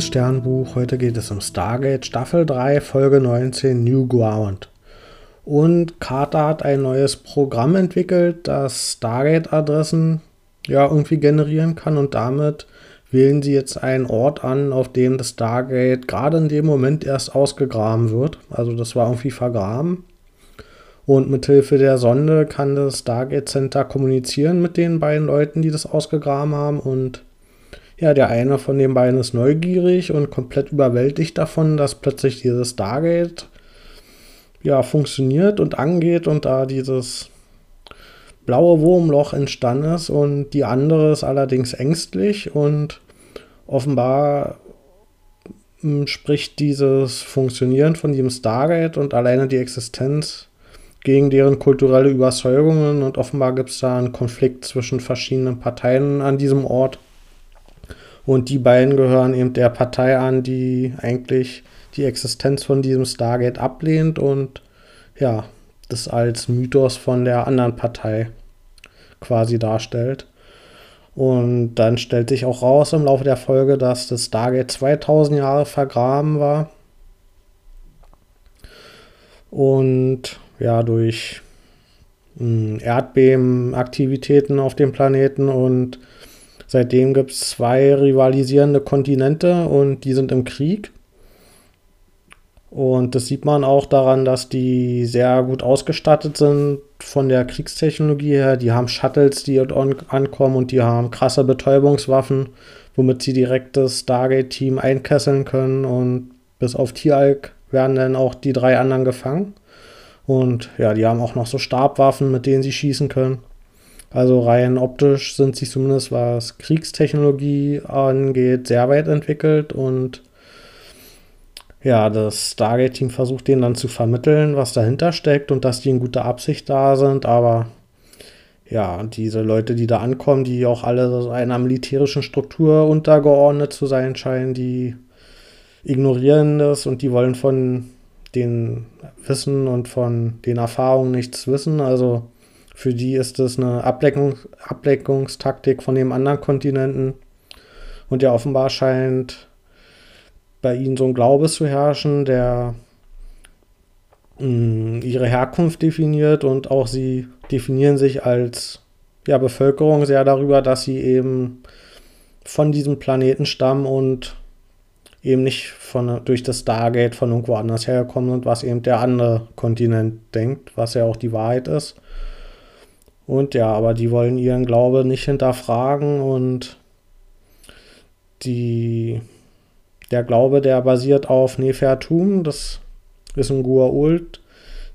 liebes 0.00 0.06
Sternbuch. 0.06 0.76
Heute 0.76 0.96
geht 0.96 1.18
es 1.18 1.30
um 1.30 1.42
Stargate 1.42 2.06
Staffel 2.06 2.46
3, 2.46 2.80
Folge 2.80 3.20
19, 3.20 3.84
New 3.84 4.06
Ground. 4.06 4.70
Und 5.44 6.00
Carter 6.00 6.46
hat 6.46 6.62
ein 6.62 6.80
neues 6.80 7.16
Programm 7.16 7.76
entwickelt, 7.76 8.48
das 8.48 8.92
Stargate-Adressen 8.92 10.22
ja 10.66 10.86
irgendwie 10.86 11.18
generieren 11.18 11.74
kann 11.74 11.98
und 11.98 12.14
damit 12.14 12.66
wählen 13.10 13.42
sie 13.42 13.52
jetzt 13.52 13.76
einen 13.76 14.06
Ort 14.06 14.42
an, 14.42 14.72
auf 14.72 14.90
dem 14.90 15.18
das 15.18 15.30
Stargate 15.30 16.08
gerade 16.08 16.38
in 16.38 16.48
dem 16.48 16.64
Moment 16.64 17.04
erst 17.04 17.34
ausgegraben 17.34 18.10
wird. 18.10 18.38
Also 18.48 18.72
das 18.72 18.96
war 18.96 19.06
irgendwie 19.06 19.30
vergraben. 19.30 20.04
Und 21.04 21.30
mithilfe 21.30 21.76
der 21.76 21.98
Sonde 21.98 22.46
kann 22.46 22.74
das 22.74 23.00
Stargate 23.00 23.50
Center 23.50 23.84
kommunizieren 23.84 24.62
mit 24.62 24.78
den 24.78 24.98
beiden 24.98 25.26
Leuten, 25.26 25.60
die 25.60 25.70
das 25.70 25.84
ausgegraben 25.84 26.54
haben 26.54 26.80
und 26.80 27.22
ja, 28.00 28.14
der 28.14 28.28
eine 28.28 28.58
von 28.58 28.78
den 28.78 28.94
beiden 28.94 29.20
ist 29.20 29.34
neugierig 29.34 30.10
und 30.12 30.30
komplett 30.30 30.72
überwältigt 30.72 31.36
davon, 31.36 31.76
dass 31.76 31.94
plötzlich 31.94 32.40
dieses 32.40 32.70
Stargate 32.70 33.46
ja 34.62 34.82
funktioniert 34.82 35.60
und 35.60 35.78
angeht 35.78 36.26
und 36.26 36.46
da 36.46 36.64
dieses 36.64 37.28
blaue 38.46 38.80
Wurmloch 38.80 39.34
entstanden 39.34 39.94
ist 39.94 40.08
und 40.08 40.50
die 40.50 40.64
andere 40.64 41.12
ist 41.12 41.24
allerdings 41.24 41.74
ängstlich 41.74 42.54
und 42.54 43.02
offenbar 43.66 44.56
hm, 45.80 46.06
spricht 46.06 46.58
dieses 46.58 47.20
Funktionieren 47.20 47.96
von 47.96 48.12
diesem 48.12 48.30
Stargate 48.30 48.96
und 48.96 49.12
alleine 49.12 49.46
die 49.46 49.58
Existenz 49.58 50.48
gegen 51.04 51.28
deren 51.28 51.58
kulturelle 51.58 52.08
Überzeugungen 52.08 53.02
und 53.02 53.18
offenbar 53.18 53.54
gibt 53.54 53.70
es 53.70 53.80
da 53.80 53.98
einen 53.98 54.12
Konflikt 54.12 54.64
zwischen 54.64 55.00
verschiedenen 55.00 55.58
Parteien 55.60 56.22
an 56.22 56.38
diesem 56.38 56.64
Ort. 56.64 56.98
Und 58.30 58.48
die 58.48 58.60
beiden 58.60 58.96
gehören 58.96 59.34
eben 59.34 59.54
der 59.54 59.70
Partei 59.70 60.16
an, 60.16 60.44
die 60.44 60.94
eigentlich 60.98 61.64
die 61.96 62.04
Existenz 62.04 62.62
von 62.62 62.80
diesem 62.80 63.04
Stargate 63.04 63.58
ablehnt 63.58 64.20
und 64.20 64.62
ja, 65.18 65.46
das 65.88 66.06
als 66.06 66.48
Mythos 66.48 66.96
von 66.96 67.24
der 67.24 67.48
anderen 67.48 67.74
Partei 67.74 68.30
quasi 69.18 69.58
darstellt. 69.58 70.28
Und 71.16 71.74
dann 71.74 71.98
stellt 71.98 72.28
sich 72.28 72.44
auch 72.44 72.62
raus 72.62 72.92
im 72.92 73.06
Laufe 73.06 73.24
der 73.24 73.36
Folge, 73.36 73.76
dass 73.76 74.06
das 74.06 74.26
Stargate 74.26 74.70
2000 74.70 75.38
Jahre 75.38 75.66
vergraben 75.66 76.38
war. 76.38 76.70
Und 79.50 80.38
ja, 80.60 80.84
durch 80.84 81.42
hm, 82.38 82.78
Erdbebenaktivitäten 82.80 84.60
auf 84.60 84.76
dem 84.76 84.92
Planeten 84.92 85.48
und 85.48 85.98
Seitdem 86.70 87.14
gibt 87.14 87.32
es 87.32 87.40
zwei 87.40 87.92
rivalisierende 87.96 88.80
Kontinente 88.80 89.64
und 89.66 90.04
die 90.04 90.12
sind 90.12 90.30
im 90.30 90.44
Krieg. 90.44 90.92
Und 92.70 93.16
das 93.16 93.26
sieht 93.26 93.44
man 93.44 93.64
auch 93.64 93.86
daran, 93.86 94.24
dass 94.24 94.48
die 94.48 95.04
sehr 95.04 95.42
gut 95.42 95.64
ausgestattet 95.64 96.36
sind 96.36 96.78
von 97.00 97.28
der 97.28 97.44
Kriegstechnologie 97.44 98.34
her. 98.34 98.56
Die 98.56 98.70
haben 98.70 98.86
Shuttles, 98.86 99.42
die 99.42 99.58
ankommen 99.58 100.54
und 100.54 100.70
die 100.70 100.80
haben 100.80 101.10
krasse 101.10 101.42
Betäubungswaffen, 101.42 102.50
womit 102.94 103.20
sie 103.20 103.32
direkt 103.32 103.76
das 103.76 103.98
Stargate-Team 103.98 104.78
einkesseln 104.78 105.44
können. 105.44 105.84
Und 105.84 106.30
bis 106.60 106.76
auf 106.76 106.92
Tieralk 106.92 107.50
werden 107.72 107.96
dann 107.96 108.14
auch 108.14 108.36
die 108.36 108.52
drei 108.52 108.78
anderen 108.78 109.04
gefangen. 109.04 109.54
Und 110.24 110.70
ja, 110.78 110.94
die 110.94 111.04
haben 111.04 111.20
auch 111.20 111.34
noch 111.34 111.48
so 111.48 111.58
Stabwaffen, 111.58 112.30
mit 112.30 112.46
denen 112.46 112.62
sie 112.62 112.70
schießen 112.70 113.08
können. 113.08 113.38
Also 114.12 114.40
rein 114.40 114.76
optisch 114.76 115.36
sind 115.36 115.54
sie 115.54 115.66
zumindest, 115.66 116.10
was 116.10 116.58
Kriegstechnologie 116.58 117.82
angeht, 117.86 118.66
sehr 118.66 118.88
weit 118.88 119.06
entwickelt 119.06 119.72
und 119.72 120.22
ja, 121.82 122.10
das 122.10 122.52
Stargate-Team 122.52 123.10
versucht 123.10 123.48
denen 123.48 123.62
dann 123.62 123.74
zu 123.74 123.88
vermitteln, 123.88 124.56
was 124.56 124.72
dahinter 124.72 125.12
steckt 125.12 125.50
und 125.50 125.64
dass 125.64 125.80
die 125.80 125.90
in 125.90 126.00
guter 126.00 126.24
Absicht 126.24 126.68
da 126.68 126.96
sind, 126.96 127.24
aber 127.24 127.68
ja, 128.68 129.02
diese 129.02 129.42
Leute, 129.42 129.74
die 129.74 129.86
da 129.86 129.98
ankommen, 129.98 130.44
die 130.44 130.66
auch 130.66 130.84
alle 130.84 131.30
einer 131.32 131.58
militärischen 131.58 132.22
Struktur 132.22 132.86
untergeordnet 132.86 133.72
zu 133.72 133.86
sein 133.86 134.14
scheinen, 134.14 134.54
die 134.54 134.94
ignorieren 135.82 136.58
das 136.58 136.86
und 136.86 137.02
die 137.02 137.10
wollen 137.10 137.34
von 137.34 137.90
den 138.34 138.86
Wissen 139.26 139.66
und 139.66 139.88
von 139.88 140.34
den 140.46 140.58
Erfahrungen 140.58 141.10
nichts 141.10 141.48
wissen. 141.48 141.80
Also 141.80 142.24
für 142.80 142.94
die 142.94 143.14
ist 143.14 143.38
es 143.38 143.58
eine 143.58 143.84
Ableckung, 143.84 144.36
Ableckungstaktik 144.66 145.82
von 145.82 145.94
dem 145.94 146.12
anderen 146.12 146.40
Kontinenten. 146.40 147.12
Und 148.08 148.22
ja, 148.22 148.32
offenbar 148.32 148.70
scheint 148.70 149.48
bei 150.62 150.76
ihnen 150.76 150.96
so 150.96 151.04
ein 151.04 151.12
Glaube 151.12 151.50
zu 151.50 151.66
herrschen, 151.66 152.24
der 152.24 152.74
mh, 154.38 154.46
mm, 154.46 155.02
ihre 155.02 155.26
Herkunft 155.26 155.82
definiert 155.82 156.42
und 156.42 156.70
auch 156.70 156.86
sie 156.86 157.28
definieren 157.52 157.98
sich 157.98 158.24
als 158.24 158.80
ja, 159.26 159.36
Bevölkerung 159.36 160.06
sehr 160.06 160.24
darüber, 160.24 160.62
dass 160.62 160.84
sie 160.84 161.00
eben 161.00 161.62
von 162.46 162.72
diesem 162.72 162.98
Planeten 162.98 163.44
stammen 163.44 163.84
und 163.84 164.36
eben 165.22 165.42
nicht 165.42 165.68
von, 165.68 166.22
durch 166.24 166.42
das 166.42 166.60
Stargate 166.60 167.14
von 167.14 167.28
irgendwo 167.30 167.56
anders 167.56 167.86
hergekommen 167.86 168.30
sind, 168.30 168.46
was 168.46 168.62
eben 168.62 168.80
der 168.80 169.00
andere 169.00 169.48
Kontinent 169.54 170.34
denkt, 170.34 170.72
was 170.76 170.94
ja 170.94 171.04
auch 171.04 171.16
die 171.16 171.32
Wahrheit 171.32 171.68
ist. 171.68 172.00
Und 173.30 173.54
ja, 173.54 173.72
aber 173.72 173.94
die 173.94 174.10
wollen 174.10 174.38
ihren 174.38 174.66
Glaube 174.66 175.04
nicht 175.04 175.24
hinterfragen 175.24 176.20
und 176.20 176.78
die, 178.42 179.20
der 180.10 180.24
Glaube, 180.24 180.60
der 180.60 180.82
basiert 180.82 181.30
auf 181.30 181.56
Nefertum, 181.56 182.42
das 182.42 182.80
ist 183.36 183.52
ein 183.52 183.62
Gua'uld, 183.62 184.40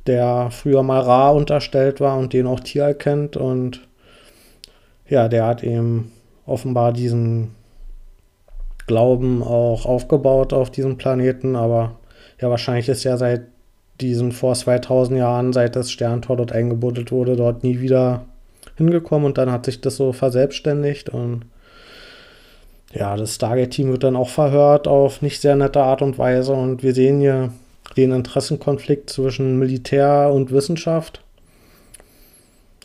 der 0.05 0.49
früher 0.51 0.83
mal 0.83 0.99
Ra 0.99 1.29
unterstellt 1.29 2.01
war 2.01 2.17
und 2.17 2.33
den 2.33 2.45
auch 2.45 2.59
Tier 2.59 2.93
kennt 2.93 3.37
und 3.37 3.87
ja, 5.07 5.29
der 5.29 5.45
hat 5.45 5.63
eben 5.63 6.11
offenbar 6.45 6.91
diesen 6.91 7.55
Glauben 8.85 9.43
auch 9.43 9.85
aufgebaut 9.85 10.51
auf 10.51 10.71
diesem 10.71 10.97
Planeten, 10.97 11.55
aber 11.55 11.95
ja, 12.41 12.49
wahrscheinlich 12.49 12.89
ist 12.89 13.05
er 13.05 13.17
seit 13.17 13.43
diesen 14.01 14.31
vor 14.31 14.55
2000 14.55 15.19
Jahren, 15.19 15.53
seit 15.53 15.75
das 15.75 15.91
Sterntor 15.91 16.37
dort 16.37 16.51
eingebuddelt 16.51 17.11
wurde, 17.11 17.35
dort 17.35 17.63
nie 17.63 17.79
wieder 17.79 18.25
hingekommen 18.77 19.25
und 19.25 19.37
dann 19.37 19.51
hat 19.51 19.65
sich 19.65 19.81
das 19.81 19.95
so 19.95 20.11
verselbstständigt 20.11 21.09
und 21.09 21.45
ja, 22.93 23.15
das 23.17 23.35
Stargate-Team 23.35 23.91
wird 23.91 24.03
dann 24.03 24.15
auch 24.15 24.29
verhört 24.29 24.87
auf 24.87 25.21
nicht 25.21 25.41
sehr 25.41 25.55
nette 25.55 25.81
Art 25.81 26.01
und 26.01 26.17
Weise 26.17 26.53
und 26.53 26.81
wir 26.81 26.93
sehen 26.93 27.19
hier 27.19 27.51
den 27.97 28.11
Interessenkonflikt 28.11 29.09
zwischen 29.09 29.59
Militär 29.59 30.31
und 30.33 30.51
Wissenschaft. 30.51 31.21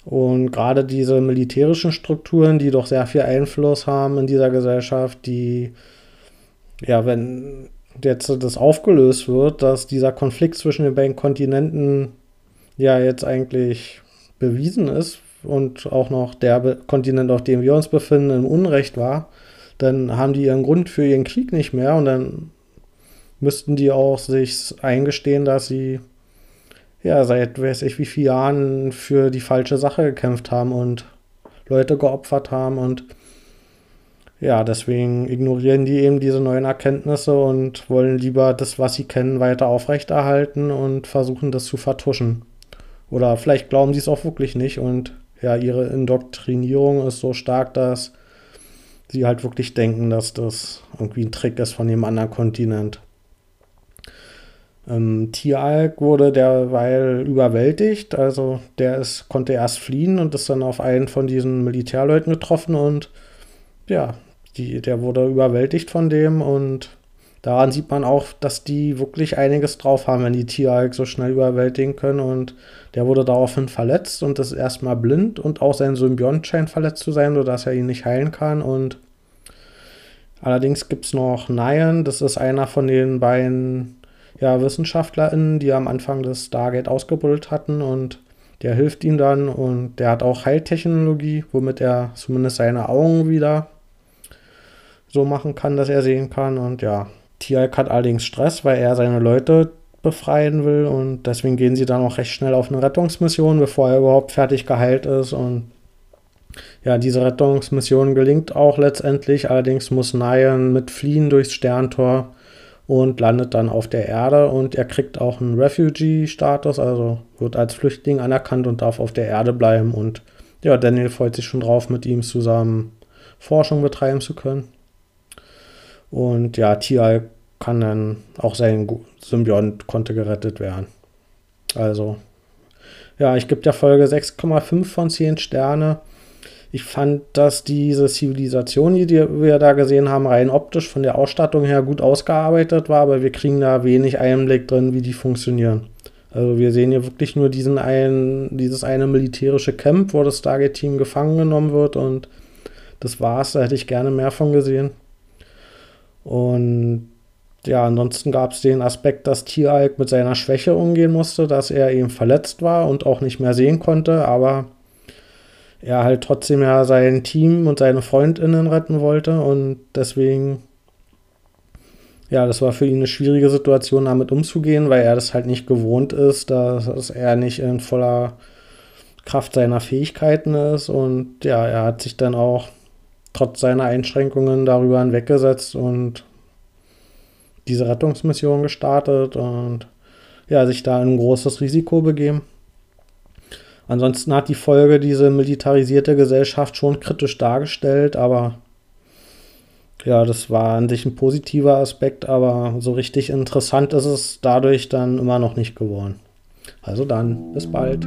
Und 0.04 0.50
gerade 0.50 0.84
diese 0.84 1.20
militärischen 1.20 1.92
Strukturen, 1.92 2.58
die 2.58 2.70
doch 2.70 2.86
sehr 2.86 3.06
viel 3.06 3.22
Einfluss 3.22 3.86
haben 3.86 4.18
in 4.18 4.26
dieser 4.26 4.50
Gesellschaft, 4.50 5.18
die, 5.26 5.74
ja, 6.80 7.04
wenn 7.04 7.68
jetzt 8.04 8.28
das 8.28 8.56
aufgelöst 8.56 9.28
wird, 9.28 9.62
dass 9.62 9.86
dieser 9.86 10.12
Konflikt 10.12 10.56
zwischen 10.56 10.84
den 10.84 10.94
beiden 10.94 11.16
Kontinenten 11.16 12.12
ja 12.76 12.98
jetzt 12.98 13.24
eigentlich 13.24 14.00
bewiesen 14.38 14.88
ist 14.88 15.20
und 15.42 15.90
auch 15.90 16.10
noch 16.10 16.34
der 16.34 16.78
Kontinent, 16.86 17.30
auf 17.30 17.42
dem 17.42 17.62
wir 17.62 17.74
uns 17.74 17.88
befinden, 17.88 18.30
im 18.30 18.46
Unrecht 18.46 18.96
war, 18.96 19.28
dann 19.78 20.16
haben 20.16 20.32
die 20.32 20.44
ihren 20.44 20.62
Grund 20.62 20.90
für 20.90 21.06
ihren 21.06 21.24
Krieg 21.24 21.52
nicht 21.52 21.72
mehr 21.72 21.94
und 21.94 22.04
dann 22.04 22.50
müssten 23.40 23.76
die 23.76 23.90
auch 23.90 24.18
sich 24.18 24.74
eingestehen, 24.82 25.44
dass 25.44 25.66
sie 25.66 26.00
ja 27.02 27.24
seit 27.24 27.60
weiß 27.60 27.82
ich 27.82 27.98
wie 27.98 28.04
vielen 28.04 28.26
Jahren 28.26 28.92
für 28.92 29.30
die 29.30 29.40
falsche 29.40 29.78
Sache 29.78 30.02
gekämpft 30.04 30.50
haben 30.50 30.72
und 30.72 31.06
Leute 31.68 31.96
geopfert 31.96 32.50
haben 32.50 32.78
und 32.78 33.04
ja, 34.40 34.64
deswegen 34.64 35.28
ignorieren 35.28 35.84
die 35.84 35.98
eben 36.00 36.18
diese 36.18 36.40
neuen 36.40 36.64
Erkenntnisse 36.64 37.38
und 37.38 37.90
wollen 37.90 38.16
lieber 38.16 38.54
das, 38.54 38.78
was 38.78 38.94
sie 38.94 39.04
kennen, 39.04 39.38
weiter 39.38 39.66
aufrechterhalten 39.66 40.70
und 40.70 41.06
versuchen 41.06 41.52
das 41.52 41.66
zu 41.66 41.76
vertuschen. 41.76 42.42
Oder 43.10 43.36
vielleicht 43.36 43.68
glauben 43.68 43.92
sie 43.92 43.98
es 43.98 44.08
auch 44.08 44.24
wirklich 44.24 44.54
nicht 44.54 44.78
und 44.78 45.14
ja, 45.42 45.56
ihre 45.56 45.88
Indoktrinierung 45.88 47.06
ist 47.06 47.20
so 47.20 47.34
stark, 47.34 47.74
dass 47.74 48.12
sie 49.08 49.26
halt 49.26 49.42
wirklich 49.42 49.74
denken, 49.74 50.08
dass 50.08 50.32
das 50.32 50.82
irgendwie 50.98 51.24
ein 51.24 51.32
Trick 51.32 51.58
ist 51.58 51.72
von 51.72 51.88
dem 51.88 52.04
anderen 52.04 52.30
Kontinent. 52.30 53.00
Ähm, 54.88 55.30
Tieralk 55.32 56.00
wurde 56.00 56.32
derweil 56.32 57.26
überwältigt, 57.26 58.14
also 58.14 58.60
der 58.78 58.98
ist, 58.98 59.28
konnte 59.28 59.52
erst 59.52 59.80
fliehen 59.80 60.18
und 60.18 60.34
ist 60.34 60.48
dann 60.48 60.62
auf 60.62 60.80
einen 60.80 61.08
von 61.08 61.26
diesen 61.26 61.62
Militärleuten 61.64 62.32
getroffen 62.32 62.74
und 62.74 63.10
ja, 63.86 64.14
die, 64.56 64.80
der 64.80 65.00
wurde 65.00 65.26
überwältigt 65.26 65.90
von 65.90 66.10
dem 66.10 66.42
und 66.42 66.90
daran 67.42 67.72
sieht 67.72 67.90
man 67.90 68.04
auch, 68.04 68.26
dass 68.38 68.64
die 68.64 68.98
wirklich 68.98 69.38
einiges 69.38 69.78
drauf 69.78 70.06
haben, 70.06 70.24
wenn 70.24 70.32
die 70.32 70.46
Tieralk 70.46 70.94
so 70.94 71.04
schnell 71.04 71.32
überwältigen 71.32 71.96
können. 71.96 72.20
Und 72.20 72.54
der 72.94 73.06
wurde 73.06 73.24
daraufhin 73.24 73.68
verletzt 73.68 74.22
und 74.22 74.38
ist 74.38 74.52
erstmal 74.52 74.96
blind 74.96 75.38
und 75.38 75.62
auch 75.62 75.74
sein 75.74 75.96
Symbiont 75.96 76.46
scheint 76.46 76.70
verletzt 76.70 77.02
zu 77.02 77.12
sein, 77.12 77.34
sodass 77.34 77.66
er 77.66 77.72
ihn 77.72 77.86
nicht 77.86 78.04
heilen 78.04 78.30
kann. 78.30 78.60
Und 78.60 78.98
Allerdings 80.42 80.88
gibt 80.88 81.04
es 81.04 81.12
noch 81.12 81.48
Nyan, 81.48 82.04
das 82.04 82.22
ist 82.22 82.38
einer 82.38 82.66
von 82.66 82.86
den 82.86 83.20
beiden 83.20 83.96
ja, 84.40 84.60
WissenschaftlerInnen, 84.60 85.58
die 85.58 85.72
am 85.72 85.86
Anfang 85.86 86.22
des 86.22 86.46
Stargate 86.46 86.88
ausgebildet 86.88 87.50
hatten. 87.50 87.82
Und 87.82 88.20
der 88.62 88.74
hilft 88.74 89.04
ihm 89.04 89.18
dann 89.18 89.48
und 89.48 89.96
der 89.96 90.10
hat 90.10 90.22
auch 90.22 90.46
Heiltechnologie, 90.46 91.44
womit 91.52 91.80
er 91.80 92.10
zumindest 92.14 92.56
seine 92.56 92.88
Augen 92.88 93.28
wieder 93.28 93.68
so 95.12 95.24
machen 95.24 95.54
kann, 95.54 95.76
dass 95.76 95.88
er 95.88 96.02
sehen 96.02 96.30
kann. 96.30 96.58
Und 96.58 96.82
ja, 96.82 97.08
Tialk 97.38 97.76
hat 97.76 97.90
allerdings 97.90 98.24
Stress, 98.24 98.64
weil 98.64 98.78
er 98.78 98.96
seine 98.96 99.18
Leute 99.18 99.72
befreien 100.02 100.64
will. 100.64 100.86
Und 100.86 101.24
deswegen 101.24 101.56
gehen 101.56 101.76
sie 101.76 101.86
dann 101.86 102.02
auch 102.02 102.18
recht 102.18 102.30
schnell 102.30 102.54
auf 102.54 102.70
eine 102.70 102.82
Rettungsmission, 102.82 103.58
bevor 103.58 103.90
er 103.90 103.98
überhaupt 103.98 104.32
fertig 104.32 104.66
geheilt 104.66 105.06
ist. 105.06 105.32
Und 105.32 105.70
ja, 106.84 106.98
diese 106.98 107.24
Rettungsmission 107.24 108.14
gelingt 108.14 108.56
auch 108.56 108.78
letztendlich, 108.78 109.50
allerdings 109.50 109.90
muss 109.90 110.14
Nayan 110.14 110.72
mit 110.72 110.90
fliehen 110.90 111.30
durchs 111.30 111.52
Sterntor 111.52 112.34
und 112.86 113.20
landet 113.20 113.54
dann 113.54 113.68
auf 113.68 113.86
der 113.88 114.08
Erde. 114.08 114.48
Und 114.48 114.74
er 114.74 114.84
kriegt 114.84 115.20
auch 115.20 115.40
einen 115.40 115.60
Refugee-Status, 115.60 116.78
also 116.78 117.18
wird 117.38 117.56
als 117.56 117.74
Flüchtling 117.74 118.20
anerkannt 118.20 118.66
und 118.66 118.82
darf 118.82 119.00
auf 119.00 119.12
der 119.12 119.26
Erde 119.26 119.52
bleiben. 119.52 119.92
Und 119.92 120.22
ja, 120.62 120.76
Daniel 120.76 121.08
freut 121.08 121.36
sich 121.36 121.44
schon 121.44 121.60
drauf, 121.60 121.88
mit 121.88 122.06
ihm 122.06 122.22
zusammen 122.22 122.92
Forschung 123.38 123.80
betreiben 123.82 124.20
zu 124.20 124.34
können. 124.34 124.68
Und 126.10 126.56
ja, 126.56 126.76
Tial 126.76 127.28
kann 127.58 127.80
dann 127.80 128.16
auch 128.38 128.54
sein 128.54 128.88
Symbiont 129.20 129.86
konnte 129.86 130.14
gerettet 130.14 130.60
werden. 130.60 130.86
Also, 131.74 132.16
ja, 133.18 133.36
ich 133.36 133.48
gebe 133.48 133.60
der 133.60 133.72
Folge 133.72 134.04
6,5 134.04 134.84
von 134.84 135.10
10 135.10 135.36
Sterne. 135.36 135.98
Ich 136.72 136.84
fand, 136.84 137.22
dass 137.32 137.64
diese 137.64 138.06
Zivilisation, 138.06 138.94
die 138.94 139.08
wir 139.08 139.58
da 139.58 139.72
gesehen 139.72 140.08
haben, 140.08 140.26
rein 140.26 140.50
optisch 140.50 140.88
von 140.88 141.02
der 141.02 141.18
Ausstattung 141.18 141.64
her 141.64 141.82
gut 141.82 142.00
ausgearbeitet 142.00 142.88
war, 142.88 143.00
aber 143.00 143.22
wir 143.22 143.32
kriegen 143.32 143.60
da 143.60 143.82
wenig 143.82 144.20
Einblick 144.20 144.68
drin, 144.68 144.94
wie 144.94 145.02
die 145.02 145.12
funktionieren. 145.12 145.88
Also 146.30 146.58
wir 146.58 146.70
sehen 146.70 146.92
hier 146.92 147.04
wirklich 147.04 147.34
nur 147.34 147.48
diesen 147.48 147.76
einen, 147.76 148.56
dieses 148.56 148.84
eine 148.84 149.08
militärische 149.08 149.72
Camp, 149.72 150.14
wo 150.14 150.22
das 150.22 150.38
Stargate-Team 150.38 150.96
gefangen 150.96 151.38
genommen 151.38 151.72
wird 151.72 151.96
und 151.96 152.28
das 153.00 153.20
war's, 153.20 153.52
da 153.52 153.62
hätte 153.62 153.74
ich 153.74 153.88
gerne 153.88 154.12
mehr 154.12 154.30
von 154.30 154.52
gesehen. 154.52 154.90
Und 156.24 157.08
ja, 157.66 157.84
ansonsten 157.84 158.32
gab 158.32 158.52
es 158.52 158.62
den 158.62 158.82
Aspekt, 158.82 159.26
dass 159.26 159.44
Tieralk 159.44 159.98
mit 159.98 160.08
seiner 160.08 160.34
Schwäche 160.34 160.74
umgehen 160.74 161.12
musste, 161.12 161.46
dass 161.46 161.70
er 161.70 161.92
eben 161.92 162.10
verletzt 162.10 162.62
war 162.62 162.88
und 162.88 163.04
auch 163.04 163.20
nicht 163.20 163.38
mehr 163.38 163.54
sehen 163.54 163.80
konnte, 163.80 164.26
aber 164.26 164.66
er 165.82 166.04
halt 166.04 166.22
trotzdem 166.22 166.62
ja 166.62 166.84
sein 166.84 167.22
Team 167.22 167.66
und 167.66 167.78
seine 167.78 168.02
FreundInnen 168.02 168.66
retten 168.66 169.00
wollte. 169.00 169.40
Und 169.40 169.80
deswegen, 169.94 170.62
ja, 172.28 172.46
das 172.46 172.62
war 172.62 172.72
für 172.72 172.86
ihn 172.86 172.96
eine 172.96 173.06
schwierige 173.06 173.50
Situation, 173.50 174.06
damit 174.06 174.32
umzugehen, 174.32 174.90
weil 174.90 175.02
er 175.02 175.14
das 175.14 175.34
halt 175.34 175.46
nicht 175.46 175.66
gewohnt 175.66 176.12
ist, 176.12 176.50
dass 176.50 177.10
er 177.10 177.36
nicht 177.36 177.60
in 177.60 177.80
voller 177.80 178.34
Kraft 179.24 179.54
seiner 179.54 179.80
Fähigkeiten 179.80 180.54
ist. 180.54 180.88
Und 180.88 181.44
ja, 181.44 181.66
er 181.66 181.84
hat 181.84 182.02
sich 182.02 182.16
dann 182.16 182.34
auch 182.34 182.68
trotz 183.32 183.60
seiner 183.60 183.84
Einschränkungen 183.84 184.66
darüber 184.66 185.00
hinweggesetzt 185.00 185.74
und 185.74 186.24
diese 187.68 187.86
Rettungsmission 187.88 188.62
gestartet 188.62 189.36
und 189.36 189.86
ja, 190.48 190.66
sich 190.66 190.82
da 190.82 191.00
in 191.00 191.14
ein 191.14 191.18
großes 191.18 191.60
Risiko 191.60 192.02
begeben. 192.02 192.42
Ansonsten 193.86 194.32
hat 194.34 194.48
die 194.48 194.54
Folge 194.54 195.00
diese 195.00 195.30
militarisierte 195.30 196.16
Gesellschaft 196.16 196.76
schon 196.76 197.00
kritisch 197.00 197.38
dargestellt, 197.38 198.16
aber 198.16 198.54
ja, 200.04 200.24
das 200.24 200.48
war 200.48 200.76
an 200.76 200.88
sich 200.88 201.04
ein 201.04 201.14
positiver 201.14 201.76
Aspekt, 201.76 202.28
aber 202.28 202.76
so 202.78 202.92
richtig 202.92 203.30
interessant 203.30 203.92
ist 203.92 204.06
es 204.06 204.38
dadurch 204.40 204.88
dann 204.88 205.18
immer 205.18 205.38
noch 205.38 205.56
nicht 205.56 205.76
geworden. 205.76 206.20
Also 206.82 207.04
dann, 207.04 207.52
bis 207.52 207.66
bald. 207.66 208.06